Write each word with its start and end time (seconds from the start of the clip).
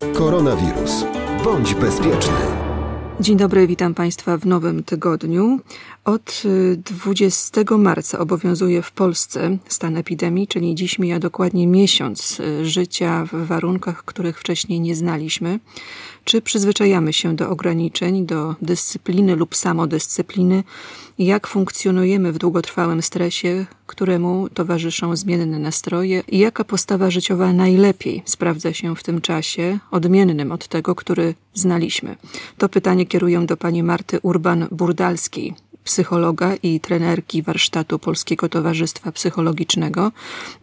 Koronawirus. 0.00 1.04
Bądź 1.44 1.74
bezpieczny. 1.74 2.34
Dzień 3.20 3.36
dobry, 3.36 3.66
witam 3.66 3.94
Państwa 3.94 4.36
w 4.36 4.46
nowym 4.46 4.82
tygodniu. 4.82 5.60
Od 6.04 6.42
20 6.76 7.60
y, 7.60 7.78
marca 7.78 8.18
obowiązuje 8.18 8.82
w 8.82 8.92
Polsce 8.92 9.58
stan 9.68 9.96
epidemii, 9.96 10.46
czyli 10.46 10.74
dziś 10.74 10.98
mija 10.98 11.18
dokładnie 11.18 11.66
miesiąc 11.66 12.40
y, 12.40 12.66
życia 12.66 13.26
w 13.32 13.46
warunkach, 13.46 14.04
których 14.04 14.40
wcześniej 14.40 14.80
nie 14.80 14.96
znaliśmy. 14.96 15.60
Czy 16.24 16.42
przyzwyczajamy 16.42 17.12
się 17.12 17.36
do 17.36 17.50
ograniczeń, 17.50 18.26
do 18.26 18.54
dyscypliny 18.62 19.36
lub 19.36 19.56
samodyscypliny? 19.56 20.64
Jak 21.18 21.46
funkcjonujemy 21.46 22.32
w 22.32 22.38
długotrwałym 22.38 23.02
stresie, 23.02 23.66
któremu 23.90 24.48
towarzyszą 24.48 25.16
zmienne 25.16 25.58
nastroje? 25.58 26.22
I 26.28 26.38
jaka 26.38 26.64
postawa 26.64 27.10
życiowa 27.10 27.52
najlepiej 27.52 28.22
sprawdza 28.24 28.72
się 28.72 28.96
w 28.96 29.02
tym 29.02 29.20
czasie, 29.20 29.78
odmiennym 29.90 30.52
od 30.52 30.68
tego, 30.68 30.94
który 30.94 31.34
znaliśmy? 31.54 32.16
To 32.58 32.68
pytanie 32.68 33.06
kieruję 33.06 33.40
do 33.46 33.56
pani 33.56 33.82
Marty 33.82 34.18
Urban-Burdalskiej, 34.18 35.54
psychologa 35.84 36.54
i 36.62 36.80
trenerki 36.80 37.42
warsztatu 37.42 37.98
Polskiego 37.98 38.48
Towarzystwa 38.48 39.12
Psychologicznego. 39.12 40.12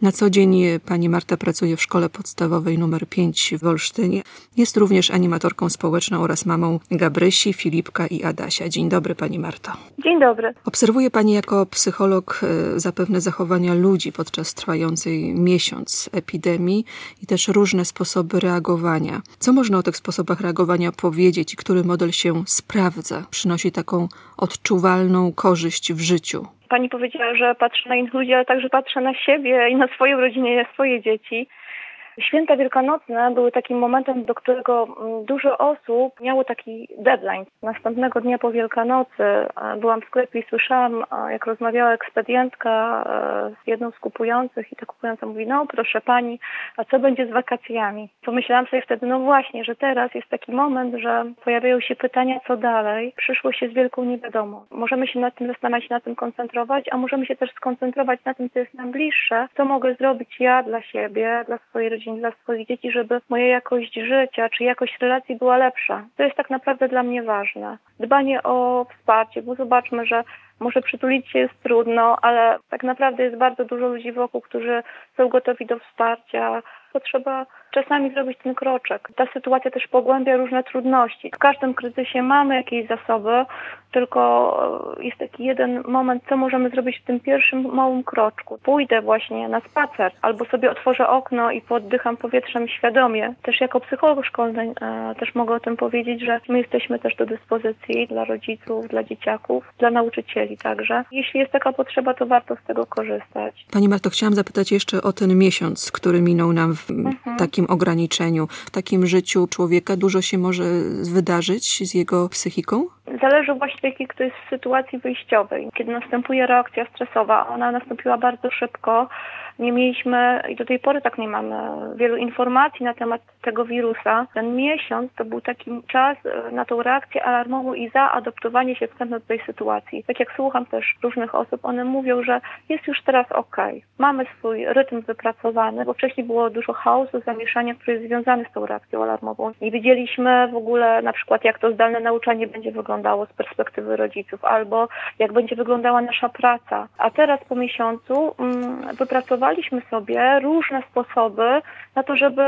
Na 0.02 0.12
co 0.12 0.30
dzień 0.30 0.56
pani 0.86 1.08
Marta 1.08 1.36
pracuje 1.36 1.76
w 1.76 1.82
szkole 1.82 2.08
podstawowej 2.08 2.74
nr 2.74 3.08
5 3.08 3.54
w 3.62 3.66
Olsztynie. 3.66 4.22
Jest 4.56 4.76
również 4.76 5.10
animatorką 5.10 5.68
społeczną 5.68 6.22
oraz 6.22 6.46
mamą 6.46 6.80
Gabrysi, 6.90 7.52
Filipka 7.52 8.06
i 8.06 8.24
Adasia. 8.24 8.68
Dzień 8.68 8.88
dobry 8.88 9.14
pani 9.14 9.38
Marto. 9.38 9.72
Dzień 10.04 10.20
dobry. 10.20 10.54
Obserwuje 10.64 11.10
pani 11.10 11.32
jako 11.32 11.66
psycholog 11.66 12.40
e, 12.42 12.80
zapewne 12.80 13.20
zachowania 13.20 13.74
ludzi 13.74 14.12
podczas 14.12 14.54
trwającej 14.54 15.34
miesiąc 15.34 16.10
epidemii 16.12 16.84
i 17.22 17.26
też 17.26 17.48
różne 17.48 17.84
sposoby 17.84 18.40
reagowania. 18.40 19.22
Co 19.38 19.52
można 19.52 19.78
o 19.78 19.82
tych 19.82 19.96
sposobach 19.96 20.40
reagowania 20.40 20.92
powiedzieć 20.92 21.54
i 21.54 21.56
który 21.56 21.84
model 21.84 22.12
się 22.12 22.42
sprawdza? 22.46 23.26
Przynosi 23.30 23.72
taką 23.72 24.08
odczuwalną 24.36 25.07
korzyść 25.36 25.92
w 25.92 26.00
życiu. 26.00 26.46
Pani 26.68 26.88
powiedziała, 26.88 27.34
że 27.34 27.54
patrzy 27.54 27.88
na 27.88 27.96
innych 27.96 28.14
ludzi, 28.14 28.34
ale 28.34 28.44
także 28.44 28.68
patrzę 28.68 29.00
na 29.00 29.14
siebie 29.14 29.68
i 29.70 29.76
na 29.76 29.88
swoją 29.94 30.20
rodzinę 30.20 30.52
i 30.52 30.56
na 30.56 30.72
swoje 30.72 31.02
dzieci. 31.02 31.48
Święta 32.20 32.56
Wielkanocne 32.56 33.30
były 33.34 33.52
takim 33.52 33.78
momentem, 33.78 34.24
do 34.24 34.34
którego 34.34 34.88
mm, 35.00 35.24
dużo 35.24 35.58
osób 35.58 36.20
miało 36.20 36.44
taki 36.44 36.88
deadline. 36.98 37.44
Następnego 37.62 38.20
dnia 38.20 38.38
po 38.38 38.50
Wielkanocy 38.50 39.24
byłam 39.80 40.00
w 40.00 40.04
sklepie 40.04 40.38
i 40.38 40.44
słyszałam, 40.48 41.04
jak 41.30 41.46
rozmawiała 41.46 41.92
ekspedientka 41.92 43.04
e, 43.06 43.64
z 43.64 43.66
jedną 43.66 43.90
z 43.90 43.98
kupujących 43.98 44.72
i 44.72 44.76
ta 44.76 44.86
kupująca 44.86 45.26
mówi, 45.26 45.46
no 45.46 45.66
proszę 45.66 46.00
pani, 46.00 46.40
a 46.76 46.84
co 46.84 46.98
będzie 46.98 47.26
z 47.26 47.30
wakacjami? 47.30 48.08
Pomyślałam 48.24 48.66
sobie 48.66 48.82
wtedy, 48.82 49.06
no 49.06 49.20
właśnie, 49.20 49.64
że 49.64 49.76
teraz 49.76 50.14
jest 50.14 50.28
taki 50.28 50.52
moment, 50.52 50.94
że 50.94 51.24
pojawiają 51.44 51.80
się 51.80 51.96
pytania, 51.96 52.40
co 52.46 52.56
dalej. 52.56 53.12
Przyszłość 53.16 53.62
jest 53.62 53.74
wielką 53.74 54.04
niewiadomą. 54.04 54.64
Możemy 54.70 55.06
się 55.06 55.20
nad 55.20 55.34
tym 55.34 55.46
zastanawiać, 55.46 55.90
na 55.90 56.00
tym 56.00 56.16
koncentrować, 56.16 56.84
a 56.90 56.96
możemy 56.96 57.26
się 57.26 57.36
też 57.36 57.50
skoncentrować 57.50 58.24
na 58.24 58.34
tym, 58.34 58.50
co 58.50 58.58
jest 58.58 58.74
nam 58.74 58.90
bliższe, 58.90 59.48
co 59.56 59.64
mogę 59.64 59.94
zrobić 59.94 60.40
ja 60.40 60.62
dla 60.62 60.82
siebie, 60.82 61.44
dla 61.46 61.58
swojej 61.58 61.88
rodziny, 61.88 62.07
dla 62.16 62.30
swoich 62.30 62.66
dzieci, 62.68 62.90
żeby 62.90 63.20
moja 63.28 63.46
jakość 63.46 63.94
życia 63.94 64.48
czy 64.48 64.64
jakość 64.64 64.98
relacji 65.00 65.36
była 65.36 65.56
lepsza. 65.56 66.04
To 66.16 66.22
jest 66.22 66.36
tak 66.36 66.50
naprawdę 66.50 66.88
dla 66.88 67.02
mnie 67.02 67.22
ważne. 67.22 67.78
Dbanie 68.00 68.42
o 68.42 68.86
wsparcie, 68.98 69.42
bo 69.42 69.54
zobaczmy, 69.54 70.06
że 70.06 70.24
może 70.60 70.82
przytulić 70.82 71.28
się 71.28 71.38
jest 71.38 71.62
trudno, 71.62 72.16
ale 72.22 72.58
tak 72.70 72.82
naprawdę 72.82 73.22
jest 73.22 73.36
bardzo 73.36 73.64
dużo 73.64 73.88
ludzi 73.88 74.12
wokół, 74.12 74.40
którzy 74.40 74.82
są 75.16 75.28
gotowi 75.28 75.66
do 75.66 75.78
wsparcia. 75.78 76.62
Potrzeba 76.92 77.46
czasami 77.70 78.10
zrobić 78.14 78.38
ten 78.42 78.54
kroczek. 78.54 79.08
Ta 79.16 79.26
sytuacja 79.32 79.70
też 79.70 79.86
pogłębia 79.86 80.36
różne 80.36 80.64
trudności. 80.64 81.30
W 81.34 81.38
każdym 81.38 81.74
kryzysie 81.74 82.22
mamy 82.22 82.54
jakieś 82.54 82.88
zasoby, 82.88 83.44
tylko 83.92 84.96
e, 84.98 85.04
jest 85.04 85.18
taki 85.18 85.44
jeden 85.44 85.82
moment, 85.88 86.22
co 86.28 86.36
możemy 86.36 86.70
zrobić 86.70 86.98
w 86.98 87.04
tym 87.04 87.20
pierwszym 87.20 87.74
małym 87.74 88.04
kroczku. 88.04 88.58
Pójdę 88.62 89.02
właśnie 89.02 89.48
na 89.48 89.60
spacer, 89.60 90.12
albo 90.22 90.44
sobie 90.44 90.70
otworzę 90.70 91.08
okno 91.08 91.50
i 91.50 91.60
poddycham 91.60 92.16
powietrzem 92.16 92.68
świadomie. 92.68 93.34
Też 93.42 93.60
jako 93.60 93.80
psycholog 93.80 94.24
szkolny 94.24 94.72
e, 94.80 95.14
też 95.14 95.34
mogę 95.34 95.54
o 95.54 95.60
tym 95.60 95.76
powiedzieć, 95.76 96.20
że 96.20 96.40
my 96.48 96.58
jesteśmy 96.58 96.98
też 96.98 97.16
do 97.16 97.26
dyspozycji 97.26 98.06
dla 98.06 98.24
rodziców, 98.24 98.88
dla 98.88 99.02
dzieciaków, 99.04 99.64
dla 99.78 99.90
nauczycieli 99.90 100.58
także. 100.58 101.04
Jeśli 101.12 101.40
jest 101.40 101.52
taka 101.52 101.72
potrzeba, 101.72 102.14
to 102.14 102.26
warto 102.26 102.56
z 102.56 102.66
tego 102.66 102.86
korzystać. 102.86 103.66
Pani 103.72 103.88
Marto, 103.88 104.10
chciałam 104.10 104.34
zapytać 104.34 104.72
jeszcze 104.72 105.02
o 105.02 105.12
ten 105.12 105.38
miesiąc, 105.38 105.92
który 105.92 106.22
minął 106.22 106.52
nam 106.52 106.74
w 106.76 106.90
mhm. 106.90 107.36
Takim 107.58 107.74
ograniczeniu, 107.74 108.46
w 108.46 108.70
takim 108.70 109.06
życiu 109.06 109.46
człowieka. 109.50 109.96
Dużo 109.96 110.22
się 110.22 110.38
może 110.38 110.64
wydarzyć 111.14 111.88
z 111.88 111.94
jego 111.94 112.28
psychiką? 112.28 112.84
Zależy 113.20 113.54
właśnie 113.54 113.80
w 113.80 113.84
jakiej 113.84 114.06
kto 114.06 114.24
jest 114.24 114.36
w 114.46 114.50
sytuacji 114.50 114.98
wyjściowej. 114.98 115.68
Kiedy 115.74 115.92
następuje 115.92 116.46
reakcja 116.46 116.86
stresowa, 116.94 117.48
ona 117.48 117.72
nastąpiła 117.72 118.18
bardzo 118.18 118.50
szybko, 118.50 119.08
nie 119.58 119.72
mieliśmy 119.72 120.42
i 120.48 120.56
do 120.56 120.64
tej 120.64 120.78
pory 120.78 121.00
tak 121.00 121.18
nie 121.18 121.28
mamy 121.28 121.54
wielu 121.96 122.16
informacji 122.16 122.84
na 122.84 122.94
temat 122.94 123.22
tego 123.48 123.64
wirusa. 123.64 124.26
Ten 124.34 124.56
miesiąc 124.56 125.12
to 125.16 125.24
był 125.24 125.40
taki 125.40 125.70
czas 125.86 126.16
e, 126.24 126.50
na 126.52 126.64
tą 126.64 126.82
reakcję 126.82 127.24
alarmową 127.24 127.74
i 127.74 127.90
zaadoptowanie 127.90 128.76
się 128.76 128.86
wstępne 128.86 129.20
do 129.20 129.26
tej 129.26 129.40
sytuacji. 129.46 130.04
Tak 130.06 130.20
jak 130.20 130.32
słucham 130.36 130.66
też 130.66 130.96
różnych 131.02 131.34
osób, 131.34 131.60
one 131.62 131.84
mówią, 131.84 132.22
że 132.22 132.40
jest 132.68 132.86
już 132.86 133.02
teraz 133.02 133.32
ok. 133.32 133.56
Mamy 133.98 134.26
swój 134.38 134.66
rytm 134.66 135.00
wypracowany, 135.02 135.84
bo 135.84 135.92
wcześniej 135.94 136.26
było 136.26 136.50
dużo 136.50 136.72
chaosu, 136.72 137.20
zamieszania, 137.26 137.74
który 137.74 137.92
jest 137.92 138.06
związany 138.06 138.44
z 138.50 138.52
tą 138.52 138.66
reakcją 138.66 139.02
alarmową. 139.02 139.52
Nie 139.60 139.70
wiedzieliśmy 139.70 140.48
w 140.52 140.56
ogóle 140.56 141.02
na 141.02 141.12
przykład 141.12 141.44
jak 141.44 141.58
to 141.58 141.72
zdalne 141.72 142.00
nauczanie 142.00 142.46
będzie 142.46 142.72
wyglądało 142.72 143.26
z 143.26 143.32
perspektywy 143.32 143.96
rodziców, 143.96 144.44
albo 144.44 144.88
jak 145.18 145.32
będzie 145.32 145.56
wyglądała 145.56 146.00
nasza 146.00 146.28
praca. 146.28 146.88
A 146.98 147.10
teraz 147.10 147.40
po 147.48 147.54
miesiącu 147.54 148.34
mm, 148.38 148.96
wypracowaliśmy 148.96 149.82
sobie 149.90 150.40
różne 150.40 150.82
sposoby 150.90 151.62
na 151.94 152.02
to, 152.02 152.16
żeby 152.16 152.42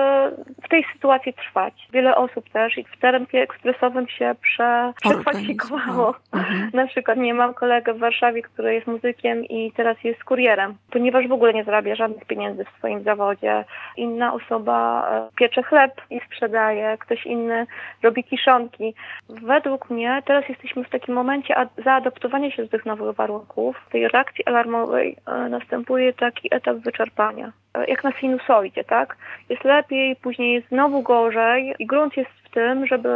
w 0.65 0.69
tej 0.69 0.85
sytuacji 0.93 1.33
trwać. 1.33 1.75
Wiele 1.93 2.17
osób 2.17 2.51
też 2.51 2.79
i 2.79 2.85
w 2.85 2.99
terapii 3.01 3.39
ekspresowym 3.39 4.09
się 4.09 4.35
prze, 4.43 4.93
przekwalifikowało. 5.01 6.15
Mhm. 6.33 6.71
Na 6.75 6.87
przykład 6.87 7.19
nie 7.19 7.35
mam 7.35 7.55
kolegę 7.55 7.95
w 7.95 7.99
Warszawie, 7.99 8.43
który 8.43 8.75
jest 8.75 8.87
muzykiem 8.87 9.45
i 9.45 9.73
teraz 9.73 9.97
jest 10.05 10.25
kurierem, 10.25 10.75
ponieważ 10.91 11.29
w 11.29 11.33
ogóle 11.33 11.53
nie 11.53 11.65
zarabia 11.65 11.95
żadnych 11.95 12.25
pieniędzy 12.25 12.65
w 12.65 12.79
swoim 12.79 13.03
zawodzie. 13.03 13.65
Inna 13.97 14.35
osoba 14.35 15.09
e, 15.11 15.29
piecze 15.37 15.63
chleb 15.63 16.01
i 16.11 16.21
sprzedaje, 16.27 16.97
ktoś 16.99 17.27
inny 17.27 17.67
robi 18.03 18.25
kiszonki. 18.25 18.95
Według 19.29 19.91
mnie 19.91 20.23
teraz 20.27 20.49
jesteśmy 20.49 20.85
w 20.85 20.91
takim 20.91 21.15
momencie 21.15 21.55
zaadoptowania 21.85 22.51
się 22.51 22.63
do 22.63 22.69
tych 22.69 22.87
nowych 22.87 23.17
warunków. 23.17 23.77
W 23.87 23.93
tej 23.93 24.09
reakcji 24.09 24.45
alarmowej 24.45 25.17
e, 25.27 25.49
następuje 25.49 26.13
taki 26.13 26.49
etap 26.55 26.77
wyczerpania. 26.77 27.53
Jak 27.89 28.05
na 28.05 28.13
sinusoidzie, 28.13 28.85
tak? 28.85 29.17
Jest 29.49 29.65
lepiej, 29.65 30.17
później 30.17 30.55
jest 30.55 30.69
znowu 30.69 31.03
gorzej 31.03 31.75
i 31.79 31.87
grunt 31.87 32.17
jest 32.17 32.31
tym, 32.51 32.87
żeby 32.87 33.09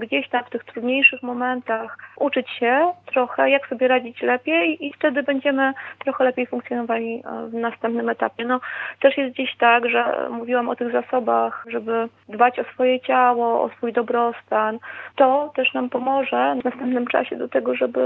gdzieś 0.00 0.28
tam 0.28 0.44
w 0.44 0.50
tych 0.50 0.64
trudniejszych 0.64 1.22
momentach 1.22 1.98
uczyć 2.16 2.50
się 2.50 2.92
trochę, 3.06 3.50
jak 3.50 3.66
sobie 3.66 3.88
radzić 3.88 4.22
lepiej 4.22 4.86
i 4.86 4.92
wtedy 4.92 5.22
będziemy 5.22 5.72
trochę 5.98 6.24
lepiej 6.24 6.46
funkcjonowali 6.46 7.22
e, 7.24 7.46
w 7.46 7.54
następnym 7.54 8.08
etapie. 8.08 8.44
No, 8.44 8.60
też 9.00 9.16
jest 9.16 9.34
gdzieś 9.34 9.56
tak, 9.56 9.88
że 9.88 10.28
mówiłam 10.30 10.68
o 10.68 10.76
tych 10.76 10.92
zasobach, 10.92 11.64
żeby 11.68 12.08
dbać 12.28 12.58
o 12.58 12.64
swoje 12.64 13.00
ciało, 13.00 13.62
o 13.62 13.68
swój 13.68 13.92
dobrostan. 13.92 14.78
To 15.16 15.52
też 15.56 15.74
nam 15.74 15.88
pomoże 15.90 16.56
w 16.60 16.64
następnym 16.64 17.06
czasie 17.06 17.36
do 17.36 17.48
tego, 17.48 17.74
żeby 17.74 18.02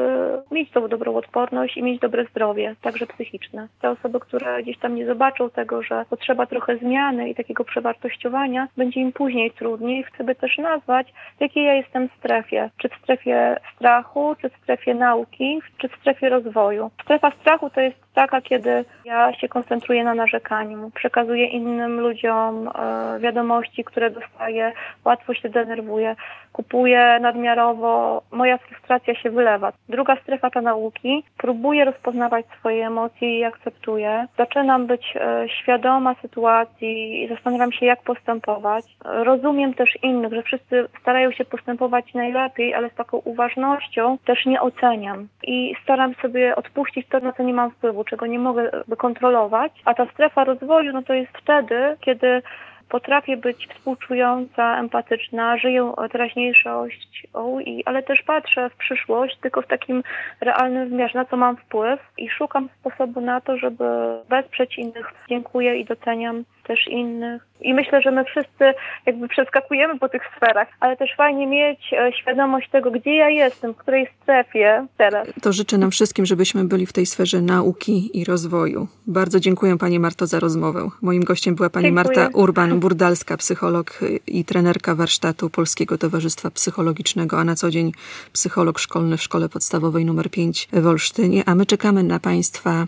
mieć 0.50 0.70
tą 0.70 0.88
dobrą 0.88 1.14
odporność 1.14 1.76
i 1.76 1.82
mieć 1.82 2.00
dobre 2.00 2.24
zdrowie, 2.24 2.74
także 2.82 3.06
psychiczne. 3.06 3.68
Te 3.80 3.90
osoby, 3.90 4.20
które 4.20 4.62
gdzieś 4.62 4.78
tam 4.78 4.94
nie 4.94 5.06
zobaczą 5.06 5.50
tego, 5.50 5.82
że 5.82 6.04
potrzeba 6.10 6.46
trochę 6.46 6.76
zmiany 6.76 7.30
i 7.30 7.34
takiego 7.34 7.64
przewartościowania, 7.64 8.68
będzie 8.76 9.00
im 9.00 9.12
później 9.12 9.50
trudniej. 9.50 10.04
Chcę 10.04 10.34
też 10.34 10.58
nazwać, 10.68 11.12
w 11.38 11.40
jakiej 11.40 11.64
ja 11.64 11.74
jestem 11.74 12.08
strefie. 12.18 12.70
Czy 12.76 12.88
w 12.88 13.02
strefie 13.02 13.56
strachu, 13.74 14.36
czy 14.40 14.50
w 14.50 14.56
strefie 14.62 14.94
nauki, 14.94 15.60
czy 15.78 15.88
w 15.88 15.96
strefie 16.00 16.28
rozwoju. 16.28 16.90
Strefa 17.02 17.30
strachu 17.40 17.70
to 17.70 17.80
jest 17.80 18.05
taka, 18.16 18.40
kiedy 18.40 18.84
ja 19.04 19.32
się 19.32 19.48
koncentruję 19.48 20.04
na 20.04 20.14
narzekaniu, 20.14 20.90
przekazuję 20.94 21.46
innym 21.46 22.00
ludziom 22.00 22.68
e, 22.68 23.18
wiadomości, 23.20 23.84
które 23.84 24.10
dostaję, 24.10 24.72
łatwo 25.04 25.34
się 25.34 25.48
denerwuję, 25.48 26.16
kupuję 26.52 27.18
nadmiarowo, 27.20 28.22
moja 28.32 28.58
frustracja 28.58 29.14
się 29.14 29.30
wylewa. 29.30 29.72
Druga 29.88 30.16
strefa 30.16 30.50
to 30.50 30.60
nauki, 30.60 31.24
próbuję 31.38 31.84
rozpoznawać 31.84 32.46
swoje 32.58 32.86
emocje 32.86 33.38
i 33.38 33.44
akceptuję. 33.44 34.26
Zaczynam 34.38 34.86
być 34.86 35.14
e, 35.16 35.48
świadoma 35.48 36.14
sytuacji 36.22 37.24
i 37.24 37.28
zastanawiam 37.28 37.72
się, 37.72 37.86
jak 37.86 38.02
postępować. 38.02 38.84
Rozumiem 39.04 39.74
też 39.74 39.98
innych, 40.02 40.32
że 40.32 40.42
wszyscy 40.42 40.88
starają 41.00 41.32
się 41.32 41.44
postępować 41.44 42.14
najlepiej, 42.14 42.74
ale 42.74 42.90
z 42.90 42.94
taką 42.94 43.16
uważnością 43.16 44.18
też 44.24 44.46
nie 44.46 44.60
oceniam 44.60 45.28
i 45.42 45.74
staram 45.82 46.14
sobie 46.14 46.56
odpuścić 46.56 47.08
to, 47.08 47.20
na 47.20 47.32
co 47.32 47.42
nie 47.42 47.54
mam 47.54 47.70
wpływu 47.70 48.04
czego 48.08 48.26
nie 48.26 48.38
mogę 48.38 48.70
kontrolować, 48.98 49.72
a 49.84 49.94
ta 49.94 50.06
strefa 50.06 50.44
rozwoju 50.44 50.92
no 50.92 51.02
to 51.02 51.14
jest 51.14 51.32
wtedy, 51.38 51.96
kiedy 52.00 52.42
potrafię 52.88 53.36
być 53.36 53.68
współczująca, 53.68 54.78
empatyczna, 54.78 55.58
żyję 55.58 55.92
teraźniejszością, 56.12 57.60
i, 57.60 57.84
ale 57.84 58.02
też 58.02 58.22
patrzę 58.22 58.70
w 58.70 58.76
przyszłość, 58.76 59.38
tylko 59.40 59.62
w 59.62 59.66
takim 59.66 60.02
realnym 60.40 60.88
wymiarze, 60.88 61.18
na 61.18 61.24
co 61.24 61.36
mam 61.36 61.56
wpływ 61.56 62.00
i 62.18 62.28
szukam 62.28 62.68
sposobu 62.80 63.20
na 63.20 63.40
to, 63.40 63.58
żeby 63.58 63.84
wesprzeć 64.28 64.78
innych. 64.78 65.12
Dziękuję 65.28 65.76
i 65.76 65.84
doceniam 65.84 66.44
też 66.66 66.88
innych. 66.88 67.42
I 67.60 67.74
myślę, 67.74 68.02
że 68.02 68.10
my 68.10 68.24
wszyscy 68.24 68.74
jakby 69.06 69.28
przeskakujemy 69.28 69.98
po 69.98 70.08
tych 70.08 70.22
sferach, 70.36 70.68
ale 70.80 70.96
też 70.96 71.10
fajnie 71.16 71.46
mieć 71.46 71.80
e, 71.92 72.12
świadomość 72.12 72.70
tego, 72.70 72.90
gdzie 72.90 73.14
ja 73.14 73.30
jestem, 73.30 73.74
w 73.74 73.76
której 73.76 74.08
strefie 74.22 74.86
teraz. 74.96 75.28
To 75.42 75.52
życzę 75.52 75.78
nam 75.78 75.90
wszystkim, 75.90 76.26
żebyśmy 76.26 76.64
byli 76.64 76.86
w 76.86 76.92
tej 76.92 77.06
sferze 77.06 77.40
nauki 77.42 78.20
i 78.20 78.24
rozwoju. 78.24 78.88
Bardzo 79.06 79.40
dziękuję 79.40 79.78
Pani 79.78 79.98
Marto 79.98 80.26
za 80.26 80.40
rozmowę. 80.40 80.88
Moim 81.02 81.24
gościem 81.24 81.54
była 81.54 81.70
Pani 81.70 81.84
dziękuję. 81.84 82.04
Marta 82.04 82.38
Urban-Burdalska, 82.38 83.36
psycholog 83.36 84.00
i 84.26 84.44
trenerka 84.44 84.94
warsztatu 84.94 85.50
Polskiego 85.50 85.98
Towarzystwa 85.98 86.50
Psychologicznego, 86.50 87.38
a 87.38 87.44
na 87.44 87.54
co 87.54 87.70
dzień 87.70 87.92
psycholog 88.32 88.78
szkolny 88.78 89.16
w 89.16 89.22
Szkole 89.22 89.48
Podstawowej 89.48 90.02
nr 90.02 90.30
5 90.30 90.68
w 90.72 90.86
Olsztynie. 90.86 91.42
A 91.46 91.54
my 91.54 91.66
czekamy 91.66 92.02
na 92.02 92.20
Państwa 92.20 92.86